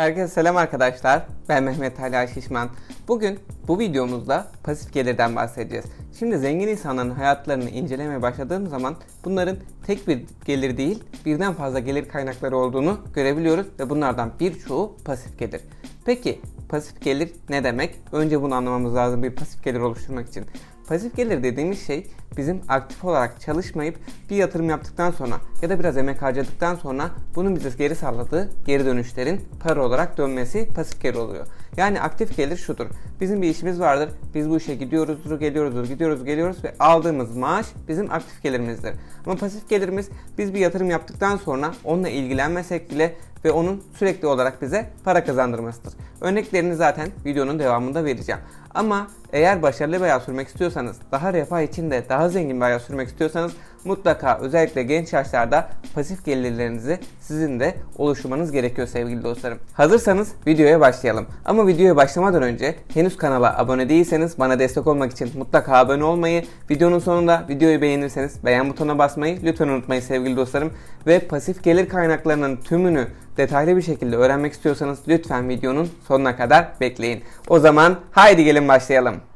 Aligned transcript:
Herkese 0.00 0.28
selam 0.28 0.56
arkadaşlar. 0.56 1.22
Ben 1.48 1.62
Mehmet 1.62 2.00
Ali 2.00 2.28
Şişman. 2.28 2.68
Bugün 3.08 3.38
bu 3.68 3.78
videomuzda 3.78 4.46
pasif 4.64 4.92
gelirden 4.92 5.36
bahsedeceğiz. 5.36 5.84
Şimdi 6.18 6.38
zengin 6.38 6.68
insanların 6.68 7.10
hayatlarını 7.10 7.70
incelemeye 7.70 8.22
başladığım 8.22 8.66
zaman 8.66 8.96
bunların 9.24 9.56
tek 9.86 10.08
bir 10.08 10.22
gelir 10.44 10.76
değil 10.76 11.04
birden 11.26 11.52
fazla 11.52 11.78
gelir 11.78 12.08
kaynakları 12.08 12.56
olduğunu 12.56 12.98
görebiliyoruz 13.14 13.66
ve 13.78 13.90
bunlardan 13.90 14.32
birçoğu 14.40 14.96
pasif 15.04 15.38
gelir. 15.38 15.60
Peki 16.04 16.40
pasif 16.68 17.02
gelir 17.02 17.32
ne 17.48 17.64
demek? 17.64 18.00
Önce 18.12 18.42
bunu 18.42 18.54
anlamamız 18.54 18.94
lazım 18.94 19.22
bir 19.22 19.34
pasif 19.34 19.64
gelir 19.64 19.80
oluşturmak 19.80 20.28
için. 20.28 20.44
Pasif 20.90 21.16
gelir 21.16 21.42
dediğimiz 21.42 21.86
şey 21.86 22.06
bizim 22.36 22.60
aktif 22.68 23.04
olarak 23.04 23.40
çalışmayıp 23.40 23.96
bir 24.30 24.36
yatırım 24.36 24.70
yaptıktan 24.70 25.10
sonra 25.10 25.34
ya 25.62 25.70
da 25.70 25.78
biraz 25.78 25.96
emek 25.96 26.22
harcadıktan 26.22 26.74
sonra 26.74 27.10
bunun 27.34 27.56
bize 27.56 27.70
geri 27.78 27.94
sağladığı 27.94 28.50
geri 28.66 28.84
dönüşlerin 28.84 29.40
para 29.60 29.84
olarak 29.84 30.18
dönmesi 30.18 30.68
pasif 30.74 31.02
gelir 31.02 31.14
oluyor. 31.14 31.46
Yani 31.76 32.00
aktif 32.00 32.36
gelir 32.36 32.56
şudur. 32.56 32.86
Bizim 33.20 33.42
bir 33.42 33.48
işimiz 33.48 33.80
vardır. 33.80 34.08
Biz 34.34 34.50
bu 34.50 34.56
işe 34.56 34.74
gidiyoruzdur, 34.74 35.40
geliyoruzdur, 35.40 35.84
gidiyoruz, 35.84 36.24
geliyoruz 36.24 36.64
ve 36.64 36.74
aldığımız 36.78 37.36
maaş 37.36 37.66
bizim 37.88 38.10
aktif 38.10 38.42
gelirimizdir. 38.42 38.92
Ama 39.26 39.36
pasif 39.36 39.68
gelirimiz 39.68 40.08
biz 40.38 40.54
bir 40.54 40.58
yatırım 40.58 40.90
yaptıktan 40.90 41.36
sonra 41.36 41.72
onunla 41.84 42.08
ilgilenmesek 42.08 42.90
bile 42.90 43.14
ve 43.44 43.50
onun 43.52 43.84
sürekli 43.94 44.26
olarak 44.26 44.62
bize 44.62 44.90
para 45.04 45.24
kazandırmasıdır. 45.24 45.92
Örneklerini 46.20 46.74
zaten 46.74 47.08
videonun 47.24 47.58
devamında 47.58 48.04
vereceğim. 48.04 48.40
Ama 48.74 49.06
eğer 49.32 49.62
başarılı 49.62 49.94
bir 49.94 50.00
hayat 50.00 50.22
sürmek 50.22 50.48
istiyorsanız, 50.48 50.96
daha 51.12 51.32
refah 51.32 51.60
içinde 51.60 52.04
daha 52.08 52.28
zengin 52.28 52.56
bir 52.56 52.62
hayat 52.62 52.82
sürmek 52.82 53.08
istiyorsanız 53.08 53.52
mutlaka 53.84 54.38
özellikle 54.38 54.82
genç 54.82 55.12
yaşlarda 55.12 55.68
pasif 55.94 56.24
gelirlerinizi 56.24 56.98
sizin 57.20 57.60
de 57.60 57.74
oluşturmanız 57.98 58.52
gerekiyor 58.52 58.88
sevgili 58.88 59.24
dostlarım. 59.24 59.58
Hazırsanız 59.72 60.32
videoya 60.46 60.80
başlayalım. 60.80 61.26
Ama 61.44 61.66
videoya 61.66 61.96
başlamadan 61.96 62.42
önce 62.42 62.74
henüz 62.94 63.16
kanala 63.16 63.58
abone 63.58 63.88
değilseniz 63.88 64.38
bana 64.38 64.58
destek 64.58 64.86
olmak 64.86 65.12
için 65.12 65.30
mutlaka 65.38 65.76
abone 65.76 66.04
olmayı, 66.04 66.44
videonun 66.70 66.98
sonunda 66.98 67.44
videoyu 67.48 67.80
beğenirseniz 67.80 68.44
beğen 68.44 68.68
butonuna 68.70 68.98
basmayı 68.98 69.38
lütfen 69.42 69.68
unutmayın 69.68 70.02
sevgili 70.02 70.36
dostlarım. 70.36 70.72
Ve 71.06 71.18
pasif 71.18 71.64
gelir 71.64 71.88
kaynaklarının 71.88 72.56
tümünü 72.56 73.06
detaylı 73.36 73.76
bir 73.76 73.82
şekilde 73.82 74.16
öğrenmek 74.16 74.52
istiyorsanız 74.52 74.98
lütfen 75.08 75.48
videonun 75.48 75.88
sonuna 76.08 76.36
kadar 76.36 76.68
bekleyin. 76.80 77.22
O 77.48 77.58
zaman 77.58 77.96
haydi 78.10 78.44
gelin 78.44 78.68
başlayalım. 78.68 79.29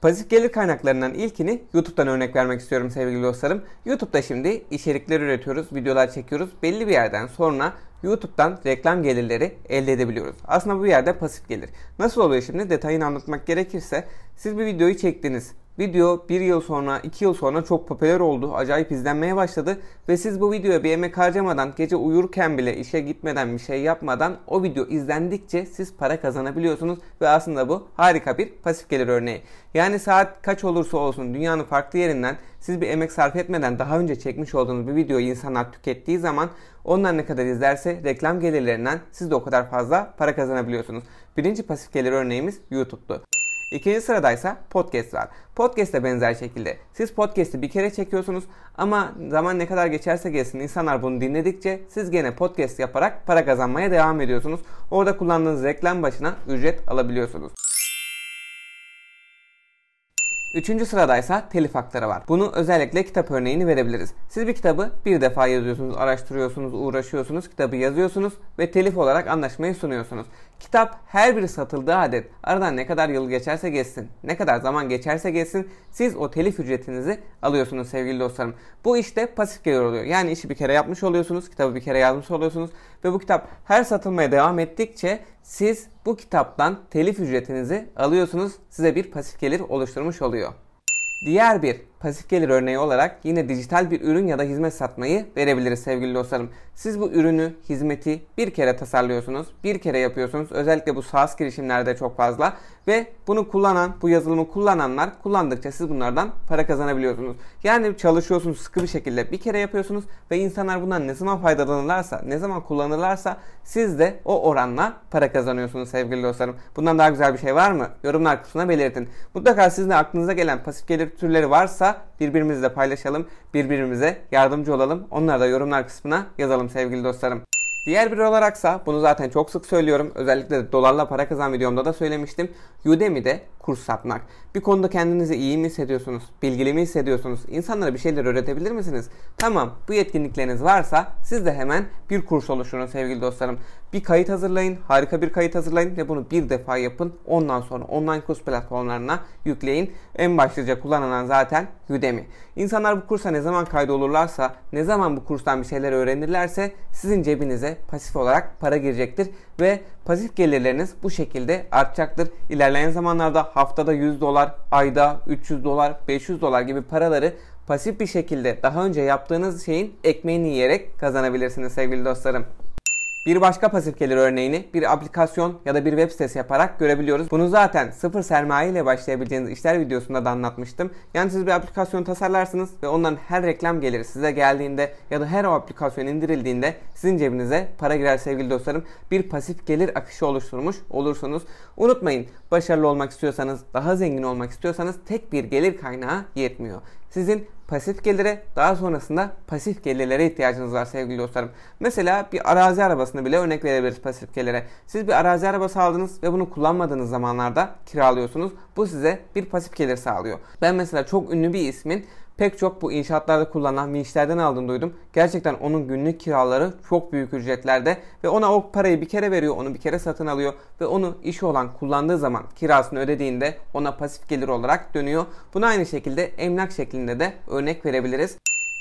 Pasif 0.00 0.30
gelir 0.30 0.52
kaynaklarından 0.52 1.14
ilkini 1.14 1.62
YouTube'dan 1.74 2.08
örnek 2.08 2.36
vermek 2.36 2.60
istiyorum 2.60 2.90
sevgili 2.90 3.22
dostlarım. 3.22 3.62
YouTube'da 3.84 4.22
şimdi 4.22 4.64
içerikler 4.70 5.20
üretiyoruz, 5.20 5.72
videolar 5.72 6.10
çekiyoruz. 6.10 6.50
Belli 6.62 6.86
bir 6.86 6.92
yerden 6.92 7.26
sonra 7.26 7.72
YouTube'dan 8.02 8.58
reklam 8.66 9.02
gelirleri 9.02 9.54
elde 9.68 9.92
edebiliyoruz. 9.92 10.36
Aslında 10.44 10.78
bu 10.78 10.86
yerde 10.86 11.18
pasif 11.18 11.48
gelir. 11.48 11.70
Nasıl 11.98 12.20
oluyor 12.20 12.42
şimdi 12.42 12.70
detayını 12.70 13.06
anlatmak 13.06 13.46
gerekirse 13.46 14.04
siz 14.36 14.58
bir 14.58 14.66
videoyu 14.66 14.96
çektiniz. 14.96 15.52
Video 15.80 16.28
bir 16.28 16.40
yıl 16.40 16.60
sonra, 16.60 16.98
iki 16.98 17.24
yıl 17.24 17.34
sonra 17.34 17.64
çok 17.64 17.88
popüler 17.88 18.20
oldu. 18.20 18.54
Acayip 18.54 18.92
izlenmeye 18.92 19.36
başladı. 19.36 19.80
Ve 20.08 20.16
siz 20.16 20.40
bu 20.40 20.52
videoya 20.52 20.84
bir 20.84 20.90
emek 20.90 21.18
harcamadan, 21.18 21.72
gece 21.76 21.96
uyurken 21.96 22.58
bile 22.58 22.76
işe 22.76 23.00
gitmeden 23.00 23.52
bir 23.52 23.58
şey 23.58 23.82
yapmadan 23.82 24.36
o 24.46 24.62
video 24.62 24.86
izlendikçe 24.86 25.66
siz 25.66 25.96
para 25.96 26.20
kazanabiliyorsunuz. 26.20 26.98
Ve 27.20 27.28
aslında 27.28 27.68
bu 27.68 27.88
harika 27.94 28.38
bir 28.38 28.48
pasif 28.48 28.88
gelir 28.88 29.08
örneği. 29.08 29.42
Yani 29.74 29.98
saat 29.98 30.42
kaç 30.42 30.64
olursa 30.64 30.96
olsun 30.98 31.34
dünyanın 31.34 31.64
farklı 31.64 31.98
yerinden 31.98 32.36
siz 32.60 32.80
bir 32.80 32.88
emek 32.88 33.12
sarf 33.12 33.36
etmeden 33.36 33.78
daha 33.78 33.98
önce 33.98 34.18
çekmiş 34.18 34.54
olduğunuz 34.54 34.86
bir 34.86 34.94
videoyu 34.94 35.26
insanlar 35.26 35.72
tükettiği 35.72 36.18
zaman 36.18 36.50
onlar 36.84 37.16
ne 37.16 37.24
kadar 37.24 37.44
izlerse 37.46 38.00
reklam 38.04 38.40
gelirlerinden 38.40 38.98
siz 39.12 39.30
de 39.30 39.34
o 39.34 39.44
kadar 39.44 39.70
fazla 39.70 40.14
para 40.18 40.34
kazanabiliyorsunuz. 40.34 41.04
Birinci 41.36 41.62
pasif 41.62 41.92
gelir 41.92 42.12
örneğimiz 42.12 42.60
YouTube'du. 42.70 43.22
İkinci 43.70 44.00
sıradaysa 44.00 44.56
podcast 44.70 45.14
var. 45.14 45.28
Podcast 45.56 45.92
de 45.92 46.04
benzer 46.04 46.34
şekilde. 46.34 46.76
Siz 46.92 47.12
podcast'i 47.12 47.62
bir 47.62 47.70
kere 47.70 47.90
çekiyorsunuz 47.90 48.44
ama 48.74 49.12
zaman 49.30 49.58
ne 49.58 49.66
kadar 49.66 49.86
geçerse 49.86 50.30
geçsin 50.30 50.60
insanlar 50.60 51.02
bunu 51.02 51.20
dinledikçe 51.20 51.80
siz 51.88 52.10
gene 52.10 52.34
podcast 52.34 52.78
yaparak 52.78 53.26
para 53.26 53.44
kazanmaya 53.44 53.90
devam 53.90 54.20
ediyorsunuz. 54.20 54.60
Orada 54.90 55.16
kullandığınız 55.16 55.64
reklam 55.64 56.02
başına 56.02 56.36
ücret 56.48 56.88
alabiliyorsunuz. 56.88 57.52
Üçüncü 60.54 60.86
sıradaysa 60.86 61.48
telif 61.48 61.74
hakları 61.74 62.08
var. 62.08 62.22
Bunu 62.28 62.52
özellikle 62.54 63.04
kitap 63.04 63.30
örneğini 63.30 63.66
verebiliriz. 63.66 64.14
Siz 64.28 64.46
bir 64.46 64.54
kitabı 64.54 64.90
bir 65.06 65.20
defa 65.20 65.46
yazıyorsunuz, 65.46 65.96
araştırıyorsunuz, 65.96 66.74
uğraşıyorsunuz, 66.74 67.48
kitabı 67.48 67.76
yazıyorsunuz 67.76 68.32
ve 68.58 68.70
telif 68.70 68.98
olarak 68.98 69.28
anlaşmayı 69.28 69.74
sunuyorsunuz. 69.74 70.26
Kitap 70.60 71.00
her 71.06 71.36
biri 71.36 71.48
satıldığı 71.48 71.96
adet 71.96 72.26
aradan 72.42 72.76
ne 72.76 72.86
kadar 72.86 73.08
yıl 73.08 73.28
geçerse 73.28 73.70
geçsin, 73.70 74.08
ne 74.24 74.36
kadar 74.36 74.60
zaman 74.60 74.88
geçerse 74.88 75.30
geçsin 75.30 75.68
siz 75.90 76.16
o 76.16 76.30
telif 76.30 76.60
ücretinizi 76.60 77.20
alıyorsunuz 77.42 77.88
sevgili 77.88 78.20
dostlarım. 78.20 78.54
Bu 78.84 78.96
işte 78.96 79.26
pasif 79.26 79.64
gelir 79.64 79.80
oluyor. 79.80 80.04
Yani 80.04 80.32
işi 80.32 80.50
bir 80.50 80.54
kere 80.54 80.72
yapmış 80.72 81.02
oluyorsunuz, 81.02 81.50
kitabı 81.50 81.74
bir 81.74 81.80
kere 81.80 81.98
yazmış 81.98 82.30
oluyorsunuz 82.30 82.70
ve 83.04 83.12
bu 83.12 83.18
kitap 83.18 83.48
her 83.64 83.84
satılmaya 83.84 84.32
devam 84.32 84.58
ettikçe 84.58 85.20
siz 85.42 85.86
bu 86.06 86.16
kitaptan 86.16 86.78
telif 86.90 87.20
ücretinizi 87.20 87.88
alıyorsunuz. 87.96 88.52
Size 88.70 88.94
bir 88.94 89.10
pasif 89.10 89.40
gelir 89.40 89.60
oluşturmuş 89.60 90.22
oluyor. 90.22 90.52
Diğer 91.26 91.62
bir 91.62 91.89
pasif 92.00 92.28
gelir 92.28 92.48
örneği 92.48 92.78
olarak 92.78 93.16
yine 93.24 93.48
dijital 93.48 93.90
bir 93.90 94.00
ürün 94.00 94.26
ya 94.26 94.38
da 94.38 94.42
hizmet 94.42 94.74
satmayı 94.74 95.26
verebiliriz 95.36 95.82
sevgili 95.82 96.14
dostlarım. 96.14 96.50
Siz 96.74 97.00
bu 97.00 97.10
ürünü, 97.10 97.52
hizmeti 97.68 98.22
bir 98.38 98.50
kere 98.50 98.76
tasarlıyorsunuz, 98.76 99.46
bir 99.64 99.78
kere 99.78 99.98
yapıyorsunuz. 99.98 100.52
Özellikle 100.52 100.96
bu 100.96 101.02
SaaS 101.02 101.36
girişimlerde 101.36 101.96
çok 101.96 102.16
fazla 102.16 102.56
ve 102.88 103.06
bunu 103.26 103.48
kullanan, 103.48 103.94
bu 104.02 104.08
yazılımı 104.08 104.48
kullananlar 104.48 105.22
kullandıkça 105.22 105.72
siz 105.72 105.88
bunlardan 105.88 106.30
para 106.48 106.66
kazanabiliyorsunuz. 106.66 107.36
Yani 107.64 107.96
çalışıyorsunuz 107.96 108.60
sıkı 108.60 108.82
bir 108.82 108.86
şekilde 108.86 109.30
bir 109.30 109.38
kere 109.38 109.58
yapıyorsunuz 109.58 110.04
ve 110.30 110.38
insanlar 110.38 110.82
bundan 110.82 111.08
ne 111.08 111.14
zaman 111.14 111.38
faydalanırlarsa, 111.38 112.22
ne 112.26 112.38
zaman 112.38 112.60
kullanırlarsa 112.60 113.36
siz 113.64 113.98
de 113.98 114.20
o 114.24 114.42
oranla 114.42 114.92
para 115.10 115.32
kazanıyorsunuz 115.32 115.88
sevgili 115.88 116.22
dostlarım. 116.22 116.56
Bundan 116.76 116.98
daha 116.98 117.08
güzel 117.08 117.32
bir 117.32 117.38
şey 117.38 117.54
var 117.54 117.72
mı? 117.72 117.88
Yorumlar 118.04 118.42
kısmına 118.42 118.68
belirtin. 118.68 119.08
Mutlaka 119.34 119.70
sizin 119.70 119.90
de 119.90 119.94
aklınıza 119.94 120.32
gelen 120.32 120.62
pasif 120.62 120.88
gelir 120.88 121.10
türleri 121.10 121.50
varsa 121.50 121.89
birbirimizle 122.20 122.72
paylaşalım, 122.72 123.26
birbirimize 123.54 124.18
yardımcı 124.32 124.74
olalım. 124.74 125.06
Onları 125.10 125.40
da 125.40 125.46
yorumlar 125.46 125.86
kısmına 125.86 126.26
yazalım 126.38 126.70
sevgili 126.70 127.04
dostlarım. 127.04 127.42
Diğer 127.86 128.12
bir 128.12 128.18
olaraksa 128.18 128.80
bunu 128.86 129.00
zaten 129.00 129.28
çok 129.28 129.50
sık 129.50 129.66
söylüyorum. 129.66 130.12
Özellikle 130.14 130.72
dolarla 130.72 131.08
para 131.08 131.28
kazan 131.28 131.52
videomda 131.52 131.84
da 131.84 131.92
söylemiştim. 131.92 132.50
Udemy'de 132.86 133.40
kurs 133.70 133.80
satmak. 133.80 134.22
Bir 134.54 134.60
konuda 134.60 134.90
kendinizi 134.90 135.34
iyi 135.34 135.58
mi 135.58 135.66
hissediyorsunuz? 135.66 136.22
Bilgili 136.42 136.74
mi 136.74 136.82
hissediyorsunuz? 136.82 137.40
İnsanlara 137.48 137.94
bir 137.94 137.98
şeyler 137.98 138.24
öğretebilir 138.24 138.70
misiniz? 138.70 139.08
Tamam 139.38 139.70
bu 139.88 139.94
yetkinlikleriniz 139.94 140.62
varsa 140.62 141.12
siz 141.24 141.46
de 141.46 141.54
hemen 141.54 141.84
bir 142.10 142.26
kurs 142.26 142.50
oluşturun 142.50 142.86
sevgili 142.86 143.20
dostlarım. 143.20 143.58
Bir 143.92 144.02
kayıt 144.02 144.28
hazırlayın, 144.28 144.78
harika 144.88 145.22
bir 145.22 145.32
kayıt 145.32 145.54
hazırlayın 145.54 145.96
ve 145.96 146.08
bunu 146.08 146.30
bir 146.30 146.48
defa 146.48 146.76
yapın. 146.76 147.14
Ondan 147.26 147.60
sonra 147.60 147.84
online 147.84 148.20
kurs 148.20 148.40
platformlarına 148.40 149.20
yükleyin. 149.44 149.92
En 150.16 150.38
başlıca 150.38 150.80
kullanılan 150.80 151.26
zaten 151.26 151.66
Udemy. 151.90 152.26
İnsanlar 152.56 153.02
bu 153.02 153.06
kursa 153.06 153.30
ne 153.30 153.40
zaman 153.40 153.64
kaydolurlarsa, 153.64 154.54
ne 154.72 154.84
zaman 154.84 155.16
bu 155.16 155.24
kurstan 155.24 155.62
bir 155.62 155.66
şeyler 155.66 155.92
öğrenirlerse 155.92 156.72
sizin 156.92 157.22
cebinize 157.22 157.76
pasif 157.88 158.16
olarak 158.16 158.60
para 158.60 158.76
girecektir 158.76 159.30
ve 159.60 159.80
pasif 160.04 160.36
gelirleriniz 160.36 160.94
bu 161.02 161.10
şekilde 161.10 161.66
artacaktır. 161.70 162.28
İlerleyen 162.48 162.90
zamanlarda 162.90 163.56
haftada 163.60 163.92
100 163.92 164.20
dolar, 164.20 164.54
ayda 164.70 165.20
300 165.26 165.64
dolar, 165.64 165.94
500 166.08 166.40
dolar 166.40 166.62
gibi 166.62 166.82
paraları 166.82 167.34
pasif 167.66 168.00
bir 168.00 168.06
şekilde 168.06 168.62
daha 168.62 168.84
önce 168.84 169.00
yaptığınız 169.00 169.66
şeyin 169.66 169.94
ekmeğini 170.04 170.48
yiyerek 170.48 170.98
kazanabilirsiniz 170.98 171.72
sevgili 171.72 172.04
dostlarım. 172.04 172.44
Bir 173.26 173.40
başka 173.40 173.68
pasif 173.68 173.98
gelir 173.98 174.16
örneğini 174.16 174.66
bir 174.74 174.92
aplikasyon 174.92 175.58
ya 175.64 175.74
da 175.74 175.84
bir 175.84 175.90
web 175.90 176.10
sitesi 176.10 176.38
yaparak 176.38 176.78
görebiliyoruz. 176.78 177.30
Bunu 177.30 177.48
zaten 177.48 177.90
sıfır 177.90 178.22
sermaye 178.22 178.70
ile 178.70 178.86
başlayabileceğiniz 178.86 179.50
işler 179.50 179.80
videosunda 179.80 180.24
da 180.24 180.30
anlatmıştım. 180.30 180.90
Yani 181.14 181.30
siz 181.30 181.46
bir 181.46 181.50
aplikasyon 181.50 182.04
tasarlarsınız 182.04 182.70
ve 182.82 182.88
onların 182.88 183.18
her 183.28 183.42
reklam 183.42 183.80
geliri 183.80 184.04
size 184.04 184.30
geldiğinde 184.30 184.94
ya 185.10 185.20
da 185.20 185.26
her 185.26 185.44
o 185.44 185.52
aplikasyon 185.52 186.06
indirildiğinde 186.06 186.74
sizin 186.94 187.18
cebinize 187.18 187.68
para 187.78 187.96
girer 187.96 188.18
sevgili 188.18 188.50
dostlarım. 188.50 188.84
Bir 189.10 189.22
pasif 189.22 189.66
gelir 189.66 189.98
akışı 189.98 190.26
oluşturmuş 190.26 190.76
olursunuz. 190.90 191.42
Unutmayın 191.76 192.26
başarılı 192.50 192.88
olmak 192.88 193.10
istiyorsanız, 193.10 193.60
daha 193.74 193.96
zengin 193.96 194.22
olmak 194.22 194.50
istiyorsanız 194.50 194.96
tek 195.06 195.32
bir 195.32 195.44
gelir 195.44 195.76
kaynağı 195.76 196.24
yetmiyor. 196.34 196.82
Sizin 197.10 197.46
pasif 197.70 198.04
gelire 198.04 198.42
daha 198.56 198.76
sonrasında 198.76 199.32
pasif 199.46 199.84
gelirlere 199.84 200.26
ihtiyacınız 200.26 200.72
var 200.72 200.84
sevgili 200.84 201.18
dostlarım. 201.18 201.50
Mesela 201.80 202.28
bir 202.32 202.52
arazi 202.52 202.84
arabasını 202.84 203.24
bile 203.24 203.38
örnek 203.38 203.64
verebiliriz 203.64 204.00
pasif 204.00 204.34
gelire. 204.34 204.66
Siz 204.86 205.08
bir 205.08 205.12
arazi 205.12 205.48
arabası 205.48 205.80
aldınız 205.80 206.22
ve 206.22 206.32
bunu 206.32 206.50
kullanmadığınız 206.50 207.10
zamanlarda 207.10 207.74
kiralıyorsunuz. 207.86 208.52
Bu 208.76 208.86
size 208.86 209.20
bir 209.34 209.44
pasif 209.44 209.76
gelir 209.76 209.96
sağlıyor. 209.96 210.38
Ben 210.62 210.74
mesela 210.74 211.06
çok 211.06 211.32
ünlü 211.32 211.52
bir 211.52 211.68
ismin 211.68 212.06
pek 212.40 212.58
çok 212.58 212.82
bu 212.82 212.92
inşaatlarda 212.92 213.50
kullanılan 213.50 213.94
vinçlerden 213.94 214.38
aldığını 214.38 214.68
duydum. 214.68 214.94
Gerçekten 215.12 215.54
onun 215.54 215.88
günlük 215.88 216.20
kiraları 216.20 216.72
çok 216.88 217.12
büyük 217.12 217.34
ücretlerde 217.34 217.96
ve 218.24 218.28
ona 218.28 218.54
o 218.54 218.70
parayı 218.70 219.00
bir 219.00 219.08
kere 219.08 219.30
veriyor, 219.30 219.56
onu 219.56 219.74
bir 219.74 219.78
kere 219.78 219.98
satın 219.98 220.26
alıyor 220.26 220.52
ve 220.80 220.86
onu 220.86 221.16
işi 221.22 221.46
olan 221.46 221.72
kullandığı 221.72 222.18
zaman 222.18 222.42
kirasını 222.56 222.98
ödediğinde 222.98 223.56
ona 223.74 223.96
pasif 223.96 224.28
gelir 224.28 224.48
olarak 224.48 224.94
dönüyor. 224.94 225.24
Buna 225.54 225.66
aynı 225.66 225.86
şekilde 225.86 226.24
emlak 226.24 226.72
şeklinde 226.72 227.20
de 227.20 227.32
örnek 227.48 227.86
verebiliriz. 227.86 228.36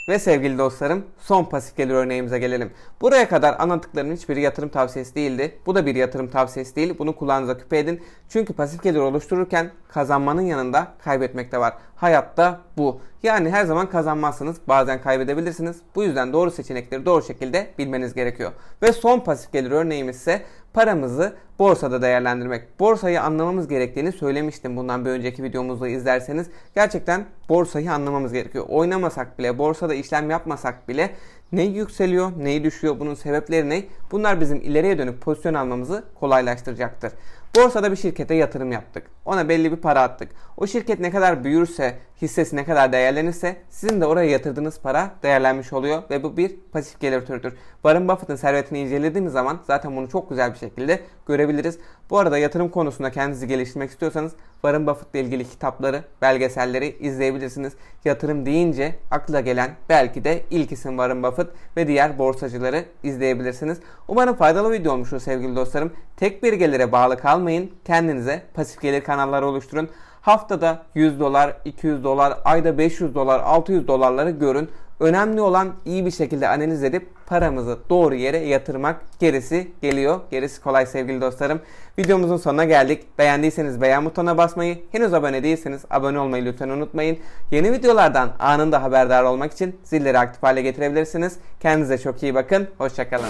Ve 0.09 0.19
sevgili 0.19 0.57
dostlarım 0.57 1.06
son 1.19 1.44
pasif 1.44 1.77
gelir 1.77 1.94
örneğimize 1.94 2.39
gelelim. 2.39 2.71
Buraya 3.01 3.29
kadar 3.29 3.56
anlattıklarım 3.59 4.11
hiçbiri 4.11 4.41
yatırım 4.41 4.69
tavsiyesi 4.69 5.15
değildi. 5.15 5.57
Bu 5.65 5.75
da 5.75 5.85
bir 5.85 5.95
yatırım 5.95 6.27
tavsiyesi 6.27 6.75
değil. 6.75 6.95
Bunu 7.00 7.15
kulağınıza 7.15 7.57
küpe 7.57 7.77
edin. 7.77 8.01
Çünkü 8.29 8.53
pasif 8.53 8.83
gelir 8.83 9.00
oluştururken 9.00 9.71
kazanmanın 9.88 10.41
yanında 10.41 10.88
kaybetmek 11.03 11.51
de 11.51 11.57
var. 11.57 11.73
Hayatta 11.95 12.61
bu. 12.77 13.01
Yani 13.23 13.50
her 13.50 13.65
zaman 13.65 13.89
kazanmazsınız. 13.89 14.57
Bazen 14.67 15.01
kaybedebilirsiniz. 15.01 15.77
Bu 15.95 16.03
yüzden 16.03 16.33
doğru 16.33 16.51
seçenekleri 16.51 17.05
doğru 17.05 17.23
şekilde 17.23 17.73
bilmeniz 17.77 18.13
gerekiyor. 18.13 18.51
Ve 18.81 18.94
son 18.94 19.19
pasif 19.19 19.53
gelir 19.53 19.71
örneğimiz 19.71 20.15
ise 20.15 20.41
paramızı 20.74 21.33
borsada 21.60 22.01
değerlendirmek. 22.01 22.80
Borsayı 22.80 23.21
anlamamız 23.21 23.68
gerektiğini 23.68 24.12
söylemiştim 24.12 24.77
bundan 24.77 25.06
bir 25.06 25.10
önceki 25.10 25.44
videomuzda 25.44 25.88
izlerseniz. 25.88 26.48
Gerçekten 26.75 27.25
borsayı 27.50 27.92
anlamamız 27.92 28.33
gerekiyor. 28.33 28.66
Oynamasak 28.69 29.39
bile, 29.39 29.57
borsada 29.57 29.94
işlem 29.94 30.30
yapmasak 30.30 30.88
bile 30.88 31.10
ne 31.51 31.63
yükseliyor, 31.63 32.31
neyi 32.38 32.63
düşüyor, 32.63 33.00
bunun 33.00 33.16
sebepleri 33.16 33.69
ne? 33.69 33.83
Bunlar 34.12 34.42
bizim 34.42 34.62
ileriye 34.62 34.98
dönük 34.98 35.21
pozisyon 35.21 35.54
almamızı 35.54 36.04
kolaylaştıracaktır. 36.19 37.12
Borsada 37.56 37.92
bir 37.92 37.95
şirkete 37.95 38.36
yatırım 38.36 38.72
yaptık. 38.72 39.04
Ona 39.25 39.50
belli 39.50 39.72
bir 39.72 39.77
para 39.77 40.01
attık. 40.01 40.30
O 40.57 40.68
şirket 40.68 41.00
ne 41.00 41.12
kadar 41.12 41.44
büyürse, 41.44 41.98
hissesi 42.21 42.56
ne 42.56 42.66
kadar 42.66 42.92
değerlenirse 42.92 43.56
sizin 43.69 44.01
de 44.01 44.06
oraya 44.06 44.30
yatırdığınız 44.30 44.80
para 44.80 45.12
değerlenmiş 45.24 45.74
oluyor 45.74 46.04
ve 46.10 46.24
bu 46.24 46.38
bir 46.38 46.56
pasif 46.71 47.00
gelir 47.00 47.25
türüdür. 47.25 47.54
Warren 47.74 48.07
Buffett'ın 48.07 48.36
servetini 48.36 48.80
incelediğimiz 48.80 49.33
zaman 49.33 49.60
zaten 49.68 49.95
bunu 49.95 50.10
çok 50.10 50.30
güzel 50.30 50.54
bir 50.54 50.57
şekilde 50.57 51.00
görebiliriz. 51.27 51.80
Bu 52.10 52.19
arada 52.19 52.38
yatırım 52.38 52.69
konusunda 52.69 53.12
kendinizi 53.12 53.48
geliştirmek 53.48 53.89
istiyorsanız 53.89 54.31
Warren 54.54 54.88
Buffett 54.88 55.16
ile 55.16 55.21
ilgili 55.21 55.50
kitapları, 55.50 56.04
belgeselleri 56.21 56.98
izleyebilirsiniz. 57.00 57.74
Yatırım 58.06 58.45
deyince 58.45 58.95
akla 59.12 59.39
gelen 59.39 59.72
belki 59.89 60.24
de 60.24 60.42
ilk 60.51 60.72
isim 60.72 60.92
Warren 60.92 61.24
Buffett 61.24 61.48
ve 61.77 61.88
diğer 61.88 62.18
borsacıları 62.18 62.86
izleyebilirsiniz. 63.04 63.77
Umarım 64.07 64.36
faydalı 64.36 64.72
video 64.72 64.94
olmuştur 64.94 65.19
sevgili 65.19 65.56
dostlarım. 65.56 65.94
Tek 66.18 66.44
bir 66.44 66.54
gelire 66.54 66.92
bağlı 66.92 67.18
kalmayın. 67.18 67.72
Kendinize 67.86 68.44
pasif 68.54 68.81
gelir 68.81 69.01
kanalları 69.01 69.45
oluşturun. 69.45 69.89
Haftada 70.21 70.83
100 70.95 71.19
dolar, 71.19 71.54
200 71.66 72.04
dolar, 72.04 72.38
ayda 72.45 72.77
500 72.77 73.16
dolar, 73.16 73.39
600 73.39 73.88
dolarları 73.88 74.30
görün. 74.30 74.69
Önemli 75.00 75.42
olan 75.42 75.74
iyi 75.86 76.06
bir 76.06 76.12
şekilde 76.12 76.48
analiz 76.48 76.83
edip 76.83 77.07
paramızı 77.25 77.77
doğru 77.89 78.16
yere 78.16 78.38
yatırmak 78.38 79.01
gerisi 79.19 79.71
geliyor. 79.81 80.19
Gerisi 80.31 80.62
kolay 80.62 80.86
sevgili 80.86 81.21
dostlarım. 81.21 81.62
Videomuzun 82.00 82.38
sonuna 82.38 82.66
geldik. 82.66 83.04
Beğendiyseniz 83.18 83.81
beğen 83.81 84.06
butonuna 84.06 84.38
basmayı, 84.38 84.77
henüz 84.92 85.13
abone 85.13 85.44
değilseniz 85.44 85.81
abone 85.89 86.19
olmayı 86.19 86.45
lütfen 86.45 86.69
unutmayın. 86.69 87.18
Yeni 87.51 87.72
videolardan 87.72 88.30
anında 88.39 88.83
haberdar 88.83 89.24
olmak 89.24 89.51
için 89.54 89.80
zilleri 89.83 90.19
aktif 90.19 90.44
hale 90.44 90.62
getirebilirsiniz. 90.62 91.38
Kendinize 91.60 91.98
çok 91.98 92.24
iyi 92.24 92.36
bakın. 92.36 92.68
Hoşçakalın. 92.77 93.30